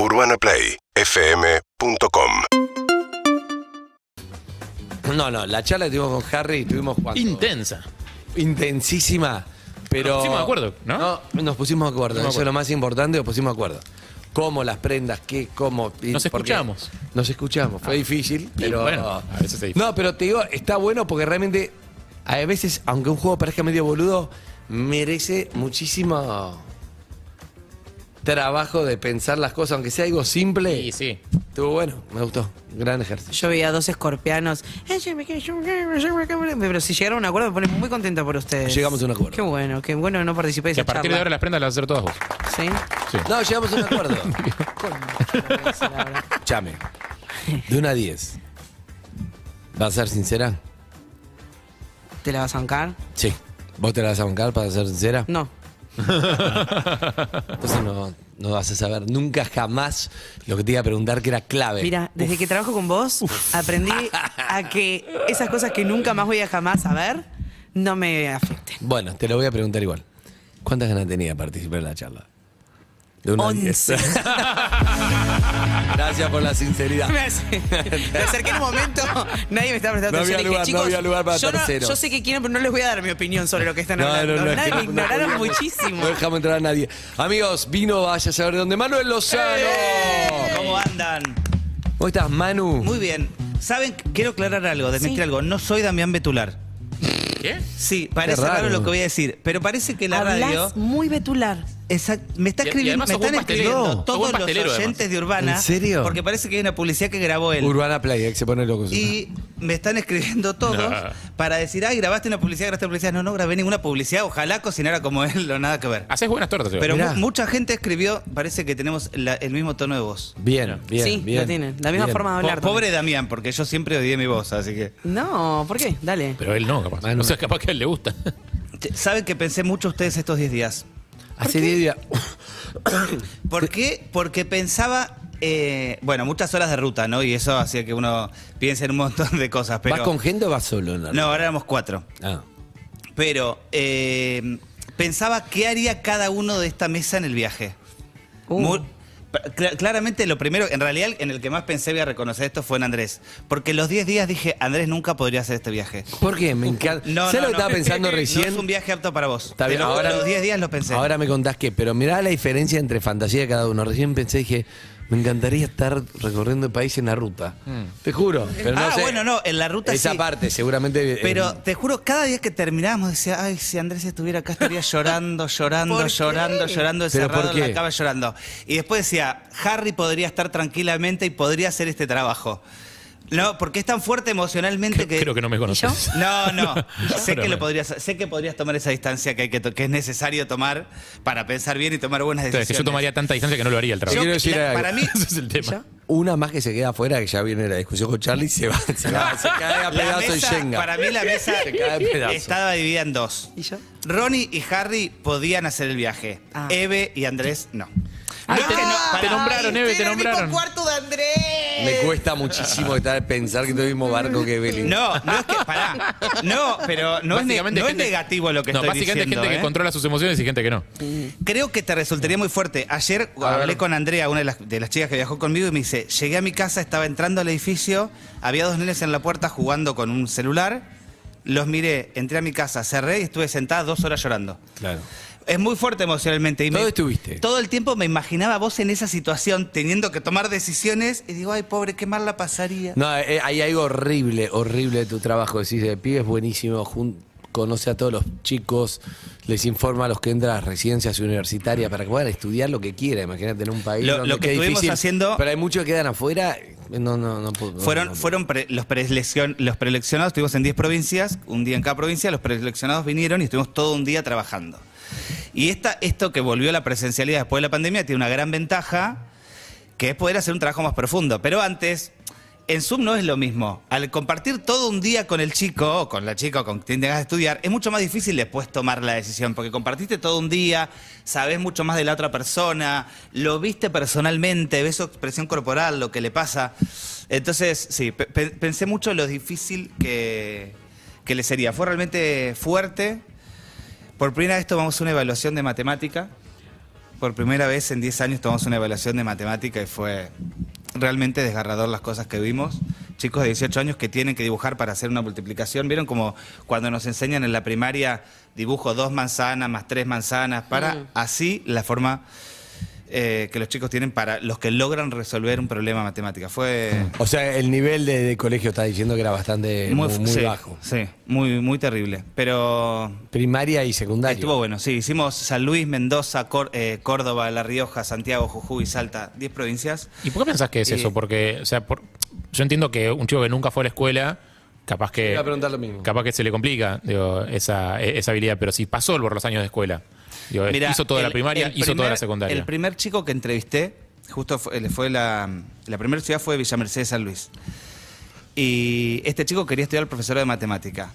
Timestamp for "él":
107.54-107.64, 115.24-115.50, 126.54-126.66, 127.72-127.78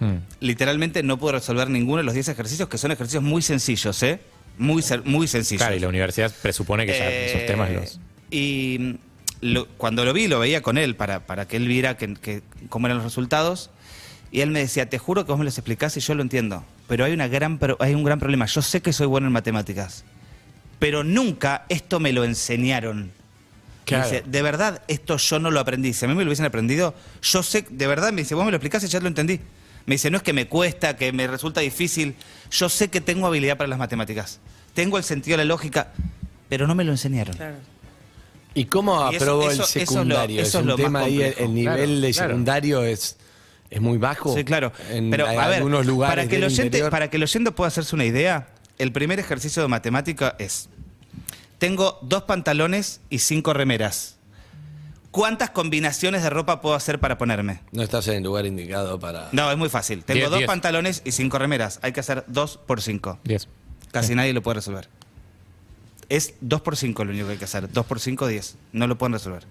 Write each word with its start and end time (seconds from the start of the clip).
Mm. 0.00 0.16
Literalmente 0.40 1.02
no 1.02 1.18
pudo 1.18 1.32
resolver 1.32 1.70
ninguno 1.70 1.98
de 1.98 2.04
los 2.04 2.14
10 2.14 2.28
ejercicios, 2.28 2.68
que 2.68 2.76
son 2.78 2.92
ejercicios 2.92 3.22
muy 3.22 3.40
sencillos, 3.42 4.02
¿eh? 4.02 4.20
Muy, 4.58 4.84
muy 5.04 5.26
sencillos. 5.26 5.62
Claro, 5.62 5.76
y 5.76 5.80
la 5.80 5.88
universidad 5.88 6.32
presupone 6.42 6.84
que 6.84 6.92
ya 6.98 7.08
esos 7.10 7.40
Eh, 7.42 7.44
temas 7.46 7.70
los. 7.70 8.00
Y 8.30 8.96
lo- 9.40 9.66
cuando 9.78 10.04
lo 10.04 10.12
vi, 10.12 10.28
lo 10.28 10.38
veía 10.38 10.60
con 10.60 10.76
él 10.76 10.94
para, 10.96 11.20
para 11.26 11.48
que 11.48 11.56
él 11.56 11.66
viera 11.68 11.96
que, 11.96 12.14
que- 12.14 12.42
cómo 12.68 12.86
eran 12.86 12.98
los 12.98 13.04
resultados. 13.04 13.70
Y 14.32 14.40
él 14.40 14.50
me 14.50 14.60
decía, 14.60 14.88
te 14.88 14.98
juro 14.98 15.24
que 15.26 15.30
vos 15.32 15.38
me 15.38 15.44
los 15.44 15.58
explicás 15.58 15.96
y 15.96 16.00
yo 16.00 16.14
lo 16.14 16.22
entiendo. 16.22 16.64
Pero 16.88 17.04
hay, 17.04 17.12
una 17.12 17.28
gran, 17.28 17.60
hay 17.78 17.94
un 17.94 18.02
gran 18.02 18.18
problema. 18.18 18.46
Yo 18.46 18.62
sé 18.62 18.80
que 18.80 18.92
soy 18.92 19.06
bueno 19.06 19.26
en 19.26 19.32
matemáticas. 19.32 20.04
Pero 20.78 21.04
nunca 21.04 21.66
esto 21.68 22.00
me 22.00 22.12
lo 22.12 22.24
enseñaron. 22.24 23.06
Me 23.06 23.12
Claro. 23.84 24.04
dice, 24.08 24.22
de 24.26 24.42
verdad, 24.42 24.82
esto 24.88 25.16
yo 25.18 25.38
no 25.38 25.50
lo 25.50 25.60
aprendí. 25.60 25.92
Si 25.92 26.04
a 26.04 26.08
mí 26.08 26.14
me 26.14 26.22
lo 26.24 26.28
hubiesen 26.28 26.46
aprendido, 26.46 26.94
yo 27.20 27.42
sé, 27.42 27.66
de 27.68 27.86
verdad, 27.86 28.10
me 28.12 28.22
dice, 28.22 28.34
vos 28.34 28.44
me 28.44 28.50
lo 28.50 28.56
explicás 28.56 28.82
y 28.84 28.88
ya 28.88 29.00
lo 29.00 29.08
entendí. 29.08 29.38
Me 29.84 29.96
dice, 29.96 30.10
no 30.10 30.16
es 30.16 30.22
que 30.22 30.32
me 30.32 30.46
cuesta, 30.46 30.96
que 30.96 31.12
me 31.12 31.26
resulta 31.26 31.60
difícil. 31.60 32.14
Yo 32.50 32.68
sé 32.70 32.88
que 32.88 33.00
tengo 33.02 33.26
habilidad 33.26 33.56
para 33.58 33.68
las 33.68 33.78
matemáticas. 33.78 34.38
Tengo 34.72 34.96
el 34.96 35.04
sentido 35.04 35.36
de 35.36 35.44
la 35.44 35.48
lógica, 35.48 35.88
pero 36.48 36.66
no 36.66 36.74
me 36.74 36.84
lo 36.84 36.92
enseñaron. 36.92 37.36
¿Y 38.54 38.64
cómo 38.66 39.10
Y 39.10 39.16
eso- 39.16 39.24
aprobó 39.24 39.42
eso- 39.50 39.50
el 39.50 39.54
eso 39.54 39.62
es 39.64 39.74
lo- 39.74 39.92
secundario? 39.92 40.40
eso 40.42 40.58
es 40.58 40.62
un 40.62 40.68
lo 40.68 40.76
más 40.78 40.84
tema 40.84 41.00
ahí, 41.00 41.20
el, 41.22 41.54
nivel 41.54 41.64
Claro, 41.76 42.00
de 42.00 42.12
claro. 42.12 42.28
secundario 42.30 42.84
es, 42.84 43.16
es 43.72 43.80
muy 43.80 43.98
bajo. 43.98 44.34
Sí, 44.34 44.44
claro. 44.44 44.72
En 44.90 45.10
Pero, 45.10 45.26
a 45.26 45.32
ver, 45.48 45.56
algunos 45.56 45.86
lugares 45.86 46.12
para 46.12 46.28
que, 46.28 46.36
el 46.36 46.42
del 46.42 46.50
oyente, 46.50 46.66
interior. 46.66 46.90
para 46.90 47.08
que 47.08 47.16
el 47.16 47.22
oyente 47.22 47.50
pueda 47.52 47.68
hacerse 47.68 47.94
una 47.94 48.04
idea, 48.04 48.48
el 48.78 48.92
primer 48.92 49.18
ejercicio 49.18 49.62
de 49.62 49.68
matemática 49.68 50.36
es, 50.38 50.68
tengo 51.58 51.98
dos 52.02 52.24
pantalones 52.24 53.00
y 53.08 53.18
cinco 53.20 53.52
remeras. 53.54 54.18
¿Cuántas 55.10 55.50
combinaciones 55.50 56.22
de 56.22 56.30
ropa 56.30 56.60
puedo 56.62 56.74
hacer 56.74 56.98
para 56.98 57.18
ponerme? 57.18 57.60
No 57.72 57.82
estás 57.82 58.08
en 58.08 58.14
el 58.14 58.22
lugar 58.22 58.46
indicado 58.46 58.98
para... 58.98 59.28
No, 59.32 59.50
es 59.50 59.58
muy 59.58 59.68
fácil. 59.68 60.04
Tengo 60.04 60.18
Diez, 60.20 60.30
dos 60.30 60.38
diez. 60.38 60.46
pantalones 60.46 61.02
y 61.04 61.12
cinco 61.12 61.38
remeras. 61.38 61.80
Hay 61.82 61.92
que 61.92 62.00
hacer 62.00 62.24
dos 62.28 62.58
por 62.58 62.80
cinco. 62.80 63.18
10. 63.24 63.46
Casi 63.90 64.14
nadie 64.14 64.32
lo 64.32 64.42
puede 64.42 64.54
resolver. 64.56 64.88
Es 66.08 66.34
dos 66.40 66.62
por 66.62 66.76
cinco 66.78 67.04
lo 67.04 67.10
único 67.10 67.26
que 67.26 67.32
hay 67.32 67.38
que 67.38 67.44
hacer. 67.44 67.70
Dos 67.70 67.84
por 67.84 68.00
cinco, 68.00 68.26
diez. 68.26 68.56
No 68.72 68.86
lo 68.86 68.96
pueden 68.96 69.12
resolver. 69.12 69.44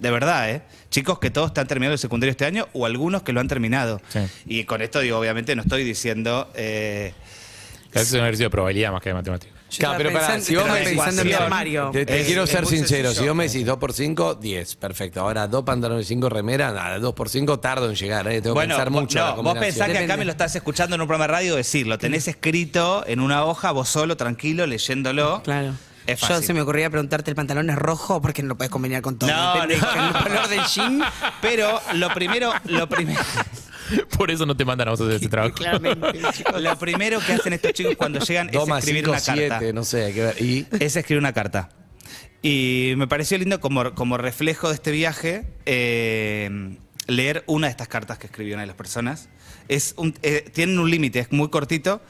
De 0.00 0.10
verdad, 0.10 0.50
¿eh? 0.50 0.62
Chicos 0.90 1.18
que 1.18 1.30
todos 1.30 1.48
están 1.48 1.66
terminando 1.68 1.92
el 1.92 1.98
secundario 1.98 2.30
este 2.30 2.46
año 2.46 2.66
o 2.72 2.86
algunos 2.86 3.22
que 3.22 3.32
lo 3.32 3.40
han 3.40 3.48
terminado. 3.48 4.00
Sí. 4.08 4.20
Y 4.46 4.64
con 4.64 4.82
esto 4.82 5.00
digo, 5.00 5.18
obviamente 5.18 5.54
no 5.54 5.62
estoy 5.62 5.84
diciendo... 5.84 6.50
eh, 6.54 7.12
Eso 7.92 8.00
es 8.00 8.12
un 8.14 8.20
ejercicio 8.20 8.46
de 8.46 8.50
probabilidad 8.50 8.92
más 8.92 9.02
que 9.02 9.10
de 9.10 9.14
matemática. 9.14 9.52
Claro, 9.78 9.98
pero 9.98 10.10
pensando- 10.10 10.44
si 10.44 10.56
vos 10.56 10.68
me 10.68 10.80
pensando 10.82 11.22
en 11.22 11.34
armario. 11.34 11.90
Te, 11.92 12.04
te 12.04 12.20
Es- 12.22 12.26
quiero 12.26 12.42
es 12.42 12.50
ser 12.50 12.66
sincero, 12.66 13.10
sencillo. 13.10 13.22
si 13.22 13.28
vos 13.28 13.36
me 13.36 13.46
decís 13.46 13.64
2 13.64 13.78
por 13.78 13.92
5, 13.92 14.34
10, 14.34 14.74
perfecto. 14.76 15.20
Ahora, 15.20 15.46
dos 15.46 15.62
pantalones 15.64 16.06
y 16.06 16.08
5 16.08 16.28
remeras, 16.28 16.74
nada, 16.74 16.98
2 16.98 17.14
por 17.14 17.28
5 17.28 17.60
tardo 17.60 17.88
en 17.88 17.94
llegar, 17.94 18.26
¿eh? 18.26 18.40
tengo 18.42 18.54
que 18.56 18.58
bueno, 18.58 18.74
pensar 18.74 18.90
vos- 18.90 19.02
mucho 19.02 19.18
no, 19.20 19.42
vos 19.44 19.58
pensás 19.58 19.88
que 19.90 19.98
acá 19.98 20.16
me 20.16 20.24
lo 20.24 20.32
estás 20.32 20.56
escuchando 20.56 20.96
en 20.96 21.02
un 21.02 21.06
programa 21.06 21.28
de 21.28 21.32
radio 21.38 21.54
decir, 21.56 21.86
lo 21.86 21.98
tenés 21.98 22.26
escrito 22.26 23.04
en 23.06 23.20
una 23.20 23.44
hoja, 23.44 23.70
vos 23.70 23.88
solo, 23.88 24.16
tranquilo, 24.16 24.66
leyéndolo. 24.66 25.40
Claro. 25.44 25.74
Es 26.06 26.20
Yo 26.20 26.40
se 26.42 26.52
me 26.54 26.62
ocurría 26.62 26.90
preguntarte, 26.90 27.30
¿el 27.30 27.36
pantalón 27.36 27.70
es 27.70 27.76
rojo? 27.76 28.20
Porque 28.22 28.42
no 28.42 28.48
lo 28.48 28.56
puedes 28.56 28.70
combinar 28.70 29.02
con 29.02 29.18
todo. 29.18 29.30
No, 29.30 29.52
Depende 29.54 29.76
no. 29.78 30.02
del 30.12 30.22
color 30.22 30.48
del 30.48 30.64
jean. 30.64 31.02
Pero 31.42 31.80
lo 31.94 32.12
primero, 32.14 32.52
lo 32.64 32.88
primero... 32.88 33.20
Por 34.16 34.30
eso 34.30 34.46
no 34.46 34.56
te 34.56 34.64
mandan 34.64 34.86
a 34.86 34.92
vos 34.92 35.00
a 35.00 35.04
hacer 35.04 35.16
ese 35.16 35.28
trabajo. 35.28 35.54
Claramente, 35.56 36.06
chicos. 36.32 36.60
Lo 36.62 36.78
primero 36.78 37.18
que 37.20 37.32
hacen 37.32 37.52
estos 37.52 37.72
chicos 37.72 37.96
cuando 37.96 38.20
llegan 38.20 38.48
2 38.52 38.62
es 38.62 38.68
más 38.68 38.78
escribir 38.84 39.04
5, 39.04 39.10
una 39.10 39.20
carta. 39.20 39.58
7, 39.58 39.72
no 39.72 39.84
sé, 39.84 40.04
hay 40.04 40.12
que 40.14 40.20
ver. 40.22 40.40
Y 40.42 40.66
Es 40.78 40.94
escribir 40.96 41.18
una 41.18 41.32
carta. 41.32 41.70
Y 42.40 42.94
me 42.96 43.08
pareció 43.08 43.36
lindo 43.36 43.58
como, 43.60 43.92
como 43.94 44.16
reflejo 44.16 44.68
de 44.68 44.74
este 44.74 44.92
viaje 44.92 45.44
eh, 45.66 46.76
leer 47.08 47.42
una 47.48 47.66
de 47.66 47.72
estas 47.72 47.88
cartas 47.88 48.18
que 48.18 48.26
escribió 48.28 48.54
una 48.54 48.62
de 48.62 48.68
las 48.68 48.76
personas. 48.76 49.28
Es 49.68 49.94
un- 49.96 50.14
eh, 50.22 50.48
tienen 50.54 50.78
un 50.78 50.88
límite, 50.90 51.18
es 51.18 51.32
muy 51.32 51.48
cortito. 51.50 52.00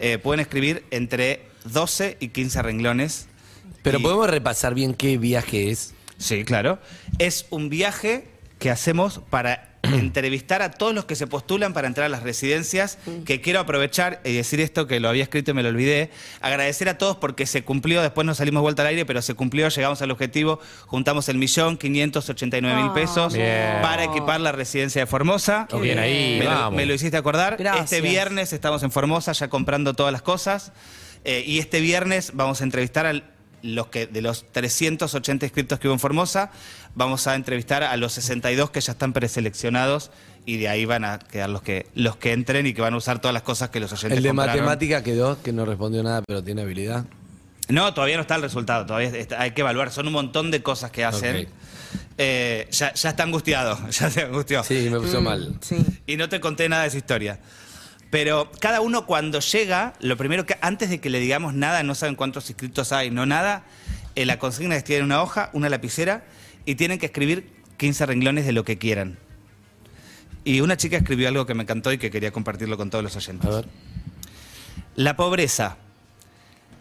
Eh, 0.00 0.18
pueden 0.18 0.40
escribir 0.40 0.84
entre 0.90 1.46
12 1.64 2.16
y 2.18 2.28
15 2.28 2.62
renglones. 2.62 3.27
Pero 3.82 3.98
Y- 3.98 4.02
podemos 4.02 4.28
repasar 4.30 4.74
bien 4.74 4.94
qué 4.94 5.18
viaje 5.18 5.70
es. 5.70 5.94
Sí, 6.18 6.44
claro. 6.44 6.78
Es 7.18 7.46
un 7.50 7.68
viaje 7.68 8.26
que 8.58 8.70
hacemos 8.70 9.20
para 9.30 9.68
entrevistar 9.82 10.62
a 10.62 10.72
todos 10.72 10.92
los 10.92 11.04
que 11.04 11.14
se 11.14 11.28
postulan 11.28 11.72
para 11.72 11.86
entrar 11.86 12.06
a 12.06 12.08
las 12.08 12.24
residencias, 12.24 12.98
que 13.24 13.40
quiero 13.40 13.60
aprovechar 13.60 14.20
y 14.24 14.32
decir 14.32 14.60
esto 14.60 14.88
que 14.88 14.98
lo 14.98 15.08
había 15.08 15.22
escrito 15.22 15.52
y 15.52 15.54
me 15.54 15.62
lo 15.62 15.68
olvidé, 15.68 16.10
agradecer 16.40 16.88
a 16.88 16.98
todos 16.98 17.16
porque 17.18 17.46
se 17.46 17.62
cumplió, 17.62 18.02
después 18.02 18.26
nos 18.26 18.38
salimos 18.38 18.62
vuelta 18.62 18.82
al 18.82 18.88
aire, 18.88 19.06
pero 19.06 19.22
se 19.22 19.34
cumplió, 19.34 19.68
llegamos 19.68 20.02
al 20.02 20.10
objetivo, 20.10 20.58
juntamos 20.86 21.28
el 21.28 21.38
millón 21.38 21.76
quinientos 21.78 22.28
ochenta 22.28 22.58
y 22.58 22.60
nueve 22.62 22.82
mil 22.82 22.90
pesos 22.90 23.34
Bien. 23.34 23.80
para 23.80 24.02
equipar 24.02 24.40
la 24.40 24.50
residencia 24.50 25.02
de 25.02 25.06
Formosa. 25.06 25.68
Qué 25.70 25.76
bien 25.78 26.00
ahí, 26.00 26.38
me, 26.40 26.44
lo, 26.46 26.50
vamos. 26.50 26.74
me 26.76 26.84
lo 26.84 26.94
hiciste 26.94 27.16
acordar. 27.16 27.56
Gracias. 27.56 27.84
Este 27.92 28.00
viernes 28.00 28.52
estamos 28.52 28.82
en 28.82 28.90
Formosa 28.90 29.30
ya 29.30 29.46
comprando 29.48 29.94
todas 29.94 30.10
las 30.12 30.22
cosas. 30.22 30.72
Eh, 31.24 31.44
y 31.46 31.60
este 31.60 31.80
viernes 31.80 32.32
vamos 32.34 32.60
a 32.60 32.64
entrevistar 32.64 33.06
a 33.06 33.22
los 33.62 33.88
que 33.88 34.06
de 34.06 34.22
los 34.22 34.44
380 34.52 35.46
inscritos 35.46 35.78
que 35.78 35.88
hubo 35.88 35.94
en 35.94 36.00
Formosa, 36.00 36.50
vamos 36.94 37.26
a 37.26 37.34
entrevistar 37.34 37.82
a 37.82 37.96
los 37.96 38.12
62 38.12 38.70
que 38.70 38.80
ya 38.80 38.92
están 38.92 39.12
preseleccionados 39.12 40.10
y 40.46 40.56
de 40.56 40.68
ahí 40.68 40.84
van 40.84 41.04
a 41.04 41.18
quedar 41.18 41.50
los 41.50 41.62
que 41.62 41.86
los 41.94 42.16
que 42.16 42.32
entren 42.32 42.66
y 42.66 42.72
que 42.74 42.80
van 42.80 42.94
a 42.94 42.96
usar 42.96 43.20
todas 43.20 43.34
las 43.34 43.42
cosas 43.42 43.68
que 43.70 43.80
los 43.80 43.92
oyentes 43.92 44.16
El 44.18 44.22
de 44.22 44.28
compraron. 44.30 44.54
matemática 44.64 45.02
quedó, 45.02 45.40
que 45.42 45.52
no 45.52 45.64
respondió 45.64 46.02
nada, 46.02 46.22
pero 46.26 46.42
tiene 46.42 46.62
habilidad. 46.62 47.04
No, 47.68 47.92
todavía 47.92 48.16
no 48.16 48.22
está 48.22 48.36
el 48.36 48.42
resultado, 48.42 48.86
todavía 48.86 49.08
está- 49.10 49.40
hay 49.42 49.50
que 49.50 49.60
evaluar, 49.60 49.90
son 49.92 50.06
un 50.06 50.14
montón 50.14 50.50
de 50.50 50.62
cosas 50.62 50.90
que 50.90 51.04
hacen. 51.04 51.48
Eh, 52.16 52.66
ya, 52.70 52.92
ya 52.94 53.10
está 53.10 53.22
angustiado, 53.22 53.78
ya 53.90 54.10
se 54.10 54.22
angustió. 54.22 54.62
Sí, 54.64 54.88
me 54.90 54.98
Mm. 54.98 55.02
puso 55.02 55.20
mal. 55.20 55.54
Sí. 55.60 55.76
Y 56.06 56.16
no 56.16 56.28
te 56.28 56.40
conté 56.40 56.68
nada 56.68 56.82
de 56.82 56.88
esa 56.88 56.96
historia. 56.98 57.38
Pero 58.10 58.50
cada 58.60 58.80
uno 58.80 59.06
cuando 59.06 59.40
llega, 59.40 59.92
lo 60.00 60.16
primero 60.16 60.46
que, 60.46 60.56
antes 60.62 60.88
de 60.88 61.00
que 61.00 61.10
le 61.10 61.20
digamos 61.20 61.54
nada, 61.54 61.82
no 61.82 61.94
saben 61.94 62.14
cuántos 62.14 62.48
inscritos 62.48 62.92
hay, 62.92 63.10
no 63.10 63.26
nada, 63.26 63.64
eh, 64.14 64.24
la 64.24 64.38
consigna 64.38 64.76
es 64.76 64.82
que 64.82 64.88
tienen 64.88 65.04
una 65.04 65.22
hoja, 65.22 65.50
una 65.52 65.68
lapicera 65.68 66.24
y 66.64 66.76
tienen 66.76 66.98
que 66.98 67.06
escribir 67.06 67.52
15 67.76 68.06
renglones 68.06 68.46
de 68.46 68.52
lo 68.52 68.64
que 68.64 68.78
quieran. 68.78 69.18
Y 70.44 70.62
una 70.62 70.76
chica 70.78 70.96
escribió 70.96 71.28
algo 71.28 71.44
que 71.44 71.54
me 71.54 71.64
encantó 71.64 71.92
y 71.92 71.98
que 71.98 72.10
quería 72.10 72.32
compartirlo 72.32 72.78
con 72.78 72.88
todos 72.88 73.04
los 73.04 73.14
oyentes. 73.16 73.48
A 73.48 73.54
ver. 73.56 73.68
La 74.96 75.14
pobreza. 75.14 75.76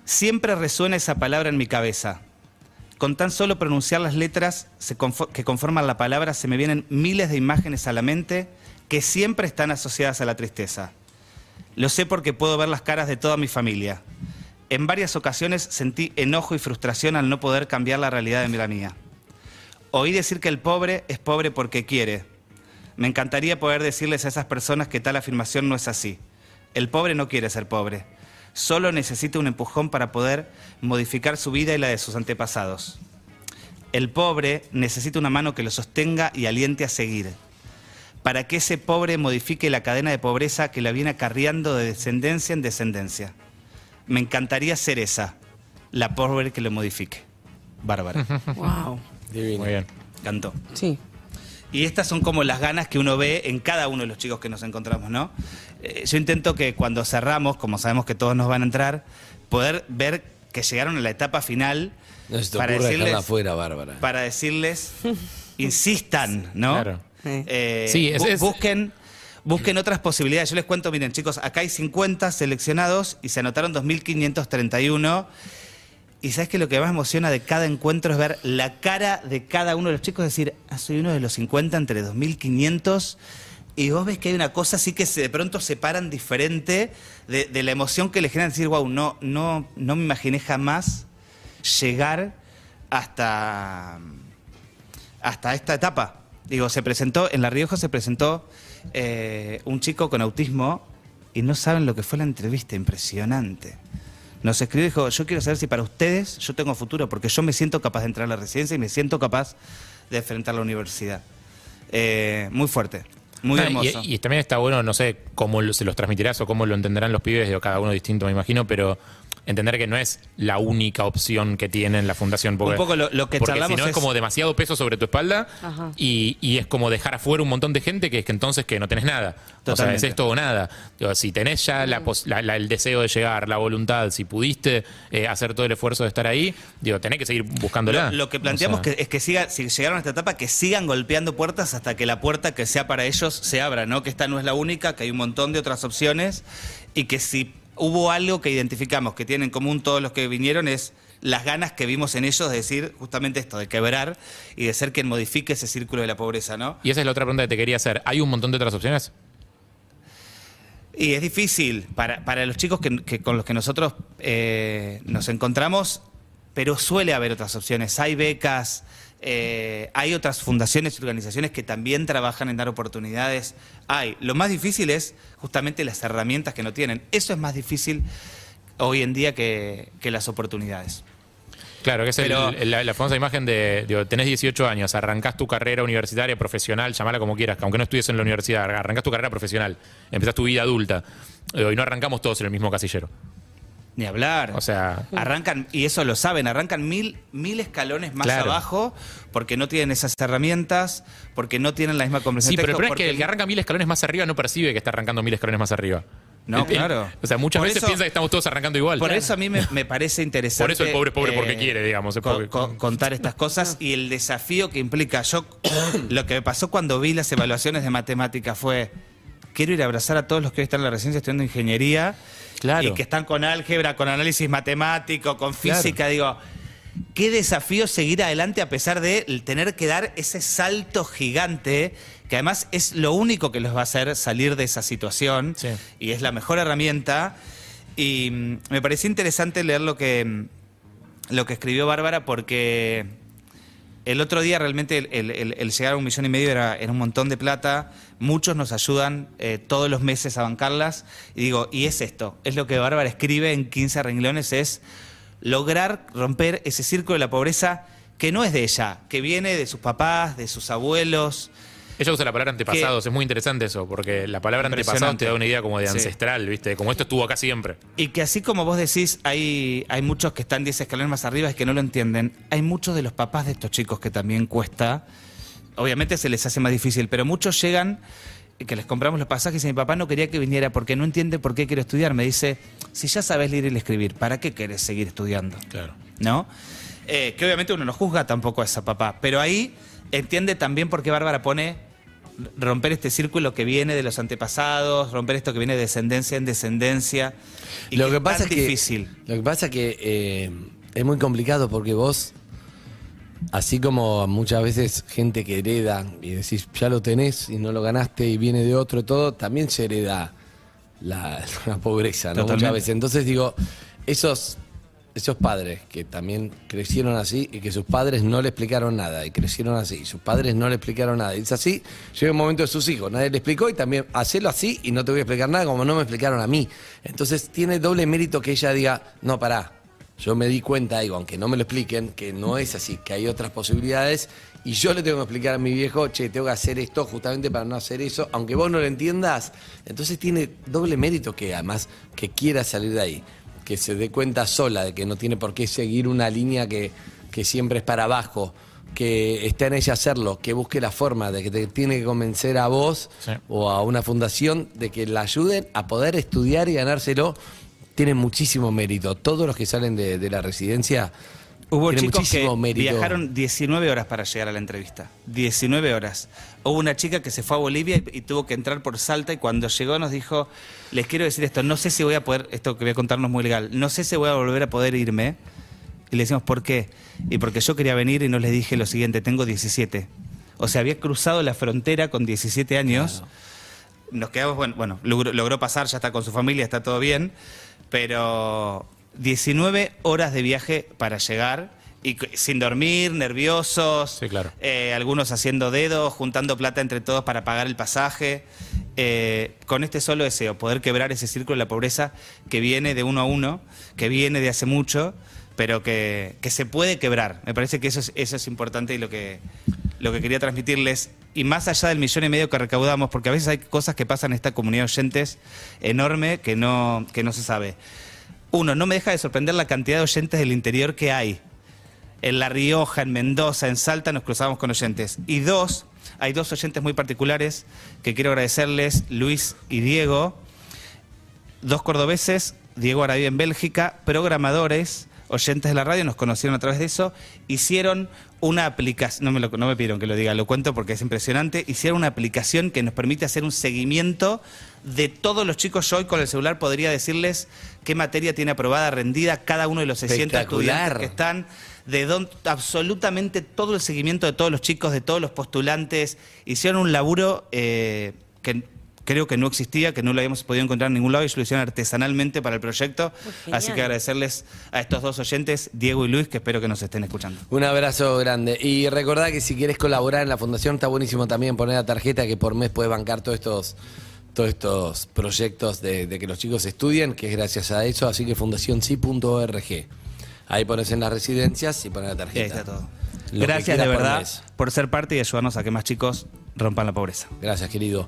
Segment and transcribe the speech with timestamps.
[0.06, 2.22] Siempre resuena esa palabra en mi cabeza.
[2.98, 4.68] Con tan solo pronunciar las letras
[5.34, 8.48] que conforman la palabra se me vienen miles de imágenes a la mente
[8.88, 10.94] que siempre están asociadas a la tristeza.
[11.78, 14.02] Lo sé porque puedo ver las caras de toda mi familia.
[14.72, 18.68] En varias ocasiones sentí enojo y frustración al no poder cambiar la realidad de la
[18.68, 18.96] mía.
[19.92, 22.26] Oí decir que el pobre es pobre porque quiere.
[22.96, 26.18] Me encantaría poder decirles a esas personas que tal afirmación no es así.
[26.74, 28.08] El pobre no quiere ser pobre.
[28.54, 30.50] Solo necesita un empujón para poder
[30.82, 32.98] modificar su vida y la de sus antepasados.
[33.94, 37.36] El pobre necesita una mano que lo sostenga y aliente a seguir.
[38.28, 42.52] Para que ese pobre modifique la cadena de pobreza que la viene acarreando de descendencia
[42.52, 43.32] en descendencia.
[44.06, 45.36] Me encantaría ser esa,
[45.94, 47.24] la pobre que lo modifique.
[47.84, 48.26] Bárbara.
[48.58, 49.00] Wow.
[49.32, 49.60] Divino.
[49.60, 49.86] Muy bien.
[50.26, 50.54] Cantó.
[50.74, 51.00] Sí.
[51.72, 54.42] Y estas son como las ganas que uno ve en cada uno de los chicos
[54.42, 55.32] que nos encontramos, ¿no?
[55.82, 59.06] Eh, yo intento que cuando cerramos, como sabemos que todos nos van a entrar,
[59.48, 61.94] poder ver que llegaron a la etapa final
[62.28, 63.94] No se te para decirles, afuera, Bárbara.
[64.02, 64.92] para decirles,
[65.58, 66.74] insistan, ¿no?
[66.74, 67.07] Claro.
[67.28, 67.44] Sí.
[67.48, 68.94] Eh, Sí, es- bu- es- busquen,
[69.44, 70.50] busquen otras posibilidades.
[70.50, 75.28] Yo les cuento, miren chicos, acá hay 50 seleccionados y se anotaron 2.531.
[76.22, 79.46] Y sabes que lo que más emociona de cada encuentro es ver la cara de
[79.46, 83.18] cada uno de los chicos, decir, ah, soy uno de los 50 entre 2.500.
[83.76, 86.92] Y vos ves que hay una cosa así que se, de pronto se paran diferente
[87.28, 91.06] de, de la emoción que les genera decir, wow, no, no, no me imaginé jamás
[91.80, 92.34] llegar
[92.90, 94.00] hasta,
[95.22, 96.22] hasta esta etapa.
[96.48, 98.48] Digo, se presentó, en La Rioja se presentó
[98.94, 100.82] eh, un chico con autismo
[101.34, 103.78] y no saben lo que fue la entrevista, impresionante.
[104.44, 107.42] Nos escribió y dijo, yo quiero saber si para ustedes yo tengo futuro, porque yo
[107.44, 109.56] me siento capaz de entrar a la residencia y me siento capaz
[110.10, 111.22] de enfrentar la universidad.
[111.92, 113.04] Eh, muy fuerte,
[113.42, 114.02] muy hermoso.
[114.04, 117.12] Y, y también está bueno, no sé cómo se los transmitirás o cómo lo entenderán
[117.12, 118.98] los pibes, digo, cada uno distinto me imagino, pero
[119.48, 122.58] entender que no es la única opción que tiene la fundación.
[122.58, 124.76] Porque, Un poco lo- lo que porque charlamos si no es, es- como demasiado peso
[124.76, 125.48] sobre tu espalda
[125.96, 128.80] y, y es como dejar afuera un montón de gente que es que entonces que
[128.80, 129.36] no tenés nada.
[129.66, 130.70] O sea, es esto o nada.
[131.00, 134.24] Digo, si tenés ya la pos- la- la- el deseo de llegar, la voluntad, si
[134.24, 138.12] pudiste eh, hacer todo el esfuerzo de estar ahí, digo, tenés que seguir buscándola.
[138.12, 140.38] Lo, lo que O planteamos sea, que, es que siga, si llegaron a esta etapa,
[140.38, 144.04] que sigan golpeando puertas hasta que la puerta que sea para ellos se abra, ¿no?
[144.04, 146.44] Que esta no es la única, que hay un montón de otras opciones
[146.94, 150.68] y que si hubo algo que identificamos que tienen en común todos los que vinieron
[150.68, 154.18] es las ganas que vimos en ellos de decir justamente esto, de quebrar
[154.56, 156.78] y de ser quien modifique ese círculo de la pobreza, ¿no?
[156.84, 158.02] Y esa es la otra pregunta que te quería hacer.
[158.06, 159.12] ¿Hay un montón de otras opciones?
[160.96, 165.30] Y es difícil para, para los chicos que, que con los que nosotros eh, nos
[165.30, 166.02] encontramos,
[166.54, 168.00] pero suele haber otras opciones.
[168.00, 168.84] Hay becas,
[169.22, 173.56] eh, hay otras fundaciones y organizaciones que también trabajan en dar oportunidades.
[173.88, 174.16] Hay.
[174.20, 177.02] Lo más difícil es justamente las herramientas que no tienen.
[177.12, 178.04] Eso es más difícil
[178.78, 181.04] hoy en día que, que las oportunidades.
[181.84, 184.94] Claro, que es el- Pero- el- la, la famosa imagen de, digo, tenés 18 años,
[184.94, 188.64] arrancás tu carrera universitaria, profesional, llamala como quieras, que aunque no estudies en la universidad,
[188.66, 189.78] arrancás tu carrera profesional,
[190.12, 191.04] empezás tu vida adulta.
[191.54, 193.10] Digo, y no arrancamos todos en el mismo casillero.
[193.98, 194.52] Ni hablar.
[194.56, 198.52] O sea, Arrancan, y eso lo saben, arrancan mil, mil escalones más Claro.
[198.52, 198.94] abajo
[199.34, 201.04] porque no tienen esas herramientas,
[201.36, 202.52] porque no tienen la misma comprensión.
[202.52, 204.72] sí, pero el problema es que el que arranca mil escalones más arriba no percibe
[204.72, 206.04] que está arrancando mil escalones más arriba.
[206.46, 207.10] No, El- el- claro.
[207.24, 209.00] O sea, muchas Por veces eso- piensa que estamos todos arrancando igual.
[209.00, 210.64] Por eso a mí me, me parece interesante.
[210.64, 212.18] Por eso el pobre es pobre porque quiere, digamos,
[212.78, 215.24] contar estas cosas y el desafío que implica.
[215.24, 215.44] Yo,
[216.10, 218.92] lo que me pasó cuando vi las evaluaciones de matemática fue:
[219.54, 222.16] quiero ir a abrazar a todos los que hoy están en la residencia estudiando ingeniería
[222.60, 222.88] Claro.
[222.90, 226.08] y que están con álgebra, con análisis matemático, con física.
[226.08, 226.38] Digo,
[227.14, 231.94] qué desafío seguir adelante a pesar de tener que dar ese salto gigante,
[232.30, 235.70] que además es lo único que los va a hacer salir de esa situación Sí.
[236.00, 237.36] y es la mejor herramienta.
[237.96, 243.06] Y mm, me pareció interesante leer lo que, mm, lo que escribió Bárbara porque
[244.08, 247.28] el otro día realmente el, llegar a un millón y medio era, era un montón
[247.28, 247.92] de plata.
[248.20, 251.04] Muchos nos ayudan eh, todos los meses a bancarlas.
[251.36, 254.82] Y digo, y es esto, es lo que Bárbara escribe en 15 renglones, es
[255.42, 257.86] lograr romper ese círculo de la pobreza
[258.18, 261.52] que no es de ella, que viene de sus papás, de sus abuelos.
[262.00, 265.34] Ella usa la palabra antepasados, es muy interesante eso, porque la palabra antepasados te da
[265.34, 265.94] una idea como de Sí.
[265.94, 266.76] ancestral, ¿viste?
[266.76, 267.78] Como esto estuvo acá siempre.
[267.96, 271.50] Y que así como vos decís, hay, hay muchos que están 10 escalones más arriba
[271.50, 272.34] y que no lo entienden.
[272.52, 275.06] Hay muchos de los papás de estos chicos que también cuesta.
[275.76, 278.00] Obviamente se les hace más difícil, pero muchos llegan
[278.60, 281.04] y que les compramos los pasajes y mi papá no quería que viniera porque no
[281.04, 282.14] entiende por qué quiero estudiar.
[282.14, 282.58] Me dice,
[282.92, 285.58] si ya sabes leer y escribir, ¿para qué querés seguir estudiando?
[285.70, 285.94] Claro.
[286.20, 286.48] ¿no?
[287.08, 289.74] Eh, que obviamente uno no juzga tampoco a esa papá, pero ahí
[290.12, 291.87] entiende también por qué Bárbara pone
[292.58, 296.46] romper este círculo que viene de los antepasados, romper esto que viene de descendencia en
[296.46, 297.34] descendencia.
[297.90, 299.10] Y lo que, pasa es que difícil.
[299.26, 300.52] lo que pasa es que eh,
[300.94, 302.34] es muy complicado porque vos
[303.52, 307.82] así como muchas veces gente que hereda y decís ya lo tenés y no lo
[307.82, 310.34] ganaste y viene de otro y todo también se hereda
[311.02, 312.56] la, la pobreza no Totalmente.
[312.56, 313.54] muchas veces entonces digo
[314.08, 314.58] esos
[315.18, 319.32] esos padres que también crecieron así y que sus padres no le explicaron nada y
[319.32, 321.36] crecieron así y sus padres no le explicaron nada.
[321.36, 321.84] Y es así
[322.20, 325.04] llega un momento de sus hijos nadie le explicó y también hacelo así y no
[325.04, 326.68] te voy a explicar nada como no me explicaron a mí.
[327.04, 329.74] Entonces tiene doble mérito que ella diga no pará
[330.20, 333.14] yo me di cuenta, digo, aunque no me lo expliquen, que no es así, que
[333.14, 334.30] hay otras posibilidades
[334.64, 337.52] y yo le tengo que explicar a mi viejo, che, tengo que hacer esto justamente
[337.52, 339.54] para no hacer eso, aunque vos no lo entiendas,
[339.86, 343.24] entonces tiene doble mérito que además que quiera salir de ahí.
[343.68, 346.90] Que se dé cuenta sola de que no tiene por qué seguir una línea que,
[347.32, 348.54] que siempre es para abajo,
[348.96, 352.58] que está en ella hacerlo, que busque la forma de que te tiene que convencer
[352.58, 353.32] a vos Sí.
[353.50, 357.36] o a una fundación de que la ayuden a poder estudiar y ganárselo,
[357.94, 359.16] tiene muchísimo mérito.
[359.16, 361.12] Todos los que salen de, de la residencia
[361.70, 362.92] Hubo chicos que mérito.
[362.92, 365.10] viajaron 19 horas para llegar a la entrevista.
[365.26, 366.30] 19 horas.
[366.64, 369.34] Hubo una chica que se fue a Bolivia y, y tuvo que entrar por Salta
[369.34, 370.48] y cuando llegó nos dijo,
[370.92, 373.30] les quiero decir esto, no sé si voy a poder, esto que voy a contarnos
[373.30, 375.36] muy legal, no sé si voy a volver a poder irme.
[376.10, 376.90] Y le decimos, ¿por qué?
[377.30, 380.08] Y porque yo quería venir y no les dije lo siguiente, tengo 17.
[380.58, 383.24] O sea, había cruzado la frontera con 17 años.
[384.12, 387.34] Nos quedamos, bueno, bueno logró, logró pasar, ya está con su familia, está todo bien,
[387.90, 388.86] pero
[389.18, 394.52] 19 horas de viaje para llegar y sin dormir, nerviosos, Sí, claro.
[394.62, 398.44] eh, algunos haciendo dedos, juntando plata entre todos para pagar el pasaje.
[398.96, 402.14] Eh, con este solo deseo, poder quebrar ese círculo de la pobreza
[402.50, 403.62] que viene de uno a uno,
[403.96, 405.14] que viene de hace mucho,
[405.56, 407.42] pero que, que se puede quebrar.
[407.46, 409.40] Me parece que eso es, eso es importante y lo que,
[410.00, 411.10] lo que quería transmitirles.
[411.34, 414.06] Y más allá del millón y medio que recaudamos, porque a veces hay cosas que
[414.06, 415.38] pasan en esta comunidad de oyentes
[415.82, 417.76] enorme que no, que no se sabe.
[418.58, 421.40] Uno, no me deja de sorprender la cantidad de oyentes del interior que hay.
[422.24, 425.20] En La Rioja, en Mendoza, en Salta nos cruzamos con oyentes.
[425.28, 425.86] Y dos,
[426.18, 427.68] hay dos oyentes muy particulares
[428.02, 430.36] que quiero agradecerles, Luis y Diego,
[431.62, 436.80] dos cordobeses, Diego vive en Bélgica, programadores, oyentes de la radio, nos conocieron a través
[436.80, 437.14] de eso,
[437.48, 440.94] hicieron una aplicación, no me, lo- no me pidieron que lo diga, lo cuento porque
[440.94, 444.42] es impresionante, hicieron una aplicación que nos permite hacer un seguimiento
[444.84, 445.90] de todos los chicos.
[445.90, 447.48] Yo hoy con el celular podría decirles
[447.84, 450.92] qué materia tiene aprobada, rendida cada uno de los 600 Espectacular.
[450.92, 451.48] estudiantes que están,
[451.88, 456.18] de don- absolutamente todo el seguimiento de todos los chicos, de todos los postulantes.
[456.46, 458.64] Hicieron un laburo eh, que
[459.08, 461.42] creo que no existía, que no lo habíamos podido encontrar en ningún lado y lo
[461.42, 463.14] hicieron artesanalmente para el proyecto.
[463.54, 467.06] Así que agradecerles a estos dos oyentes, Diego y Luis, que espero que nos estén
[467.06, 467.40] escuchando.
[467.50, 468.58] Un abrazo grande.
[468.62, 472.28] Y recordá que si quieres colaborar en la fundación, está buenísimo también poner la tarjeta
[472.28, 473.78] que por mes puede bancar todos estos,
[474.34, 478.10] todos estos proyectos de, de que los chicos estudien, que es gracias a eso.
[478.10, 479.88] Así que fundacionsi.org.
[480.50, 482.40] Ahí pones en las residencias y pones la Y tarjeta.
[482.56, 482.90] ahí está todo.
[483.32, 486.86] Lo Gracias de por verdad por ser parte y ayudarnos a que más chicos rompan
[486.88, 487.28] la pobreza.
[487.42, 488.08] Gracias, querido.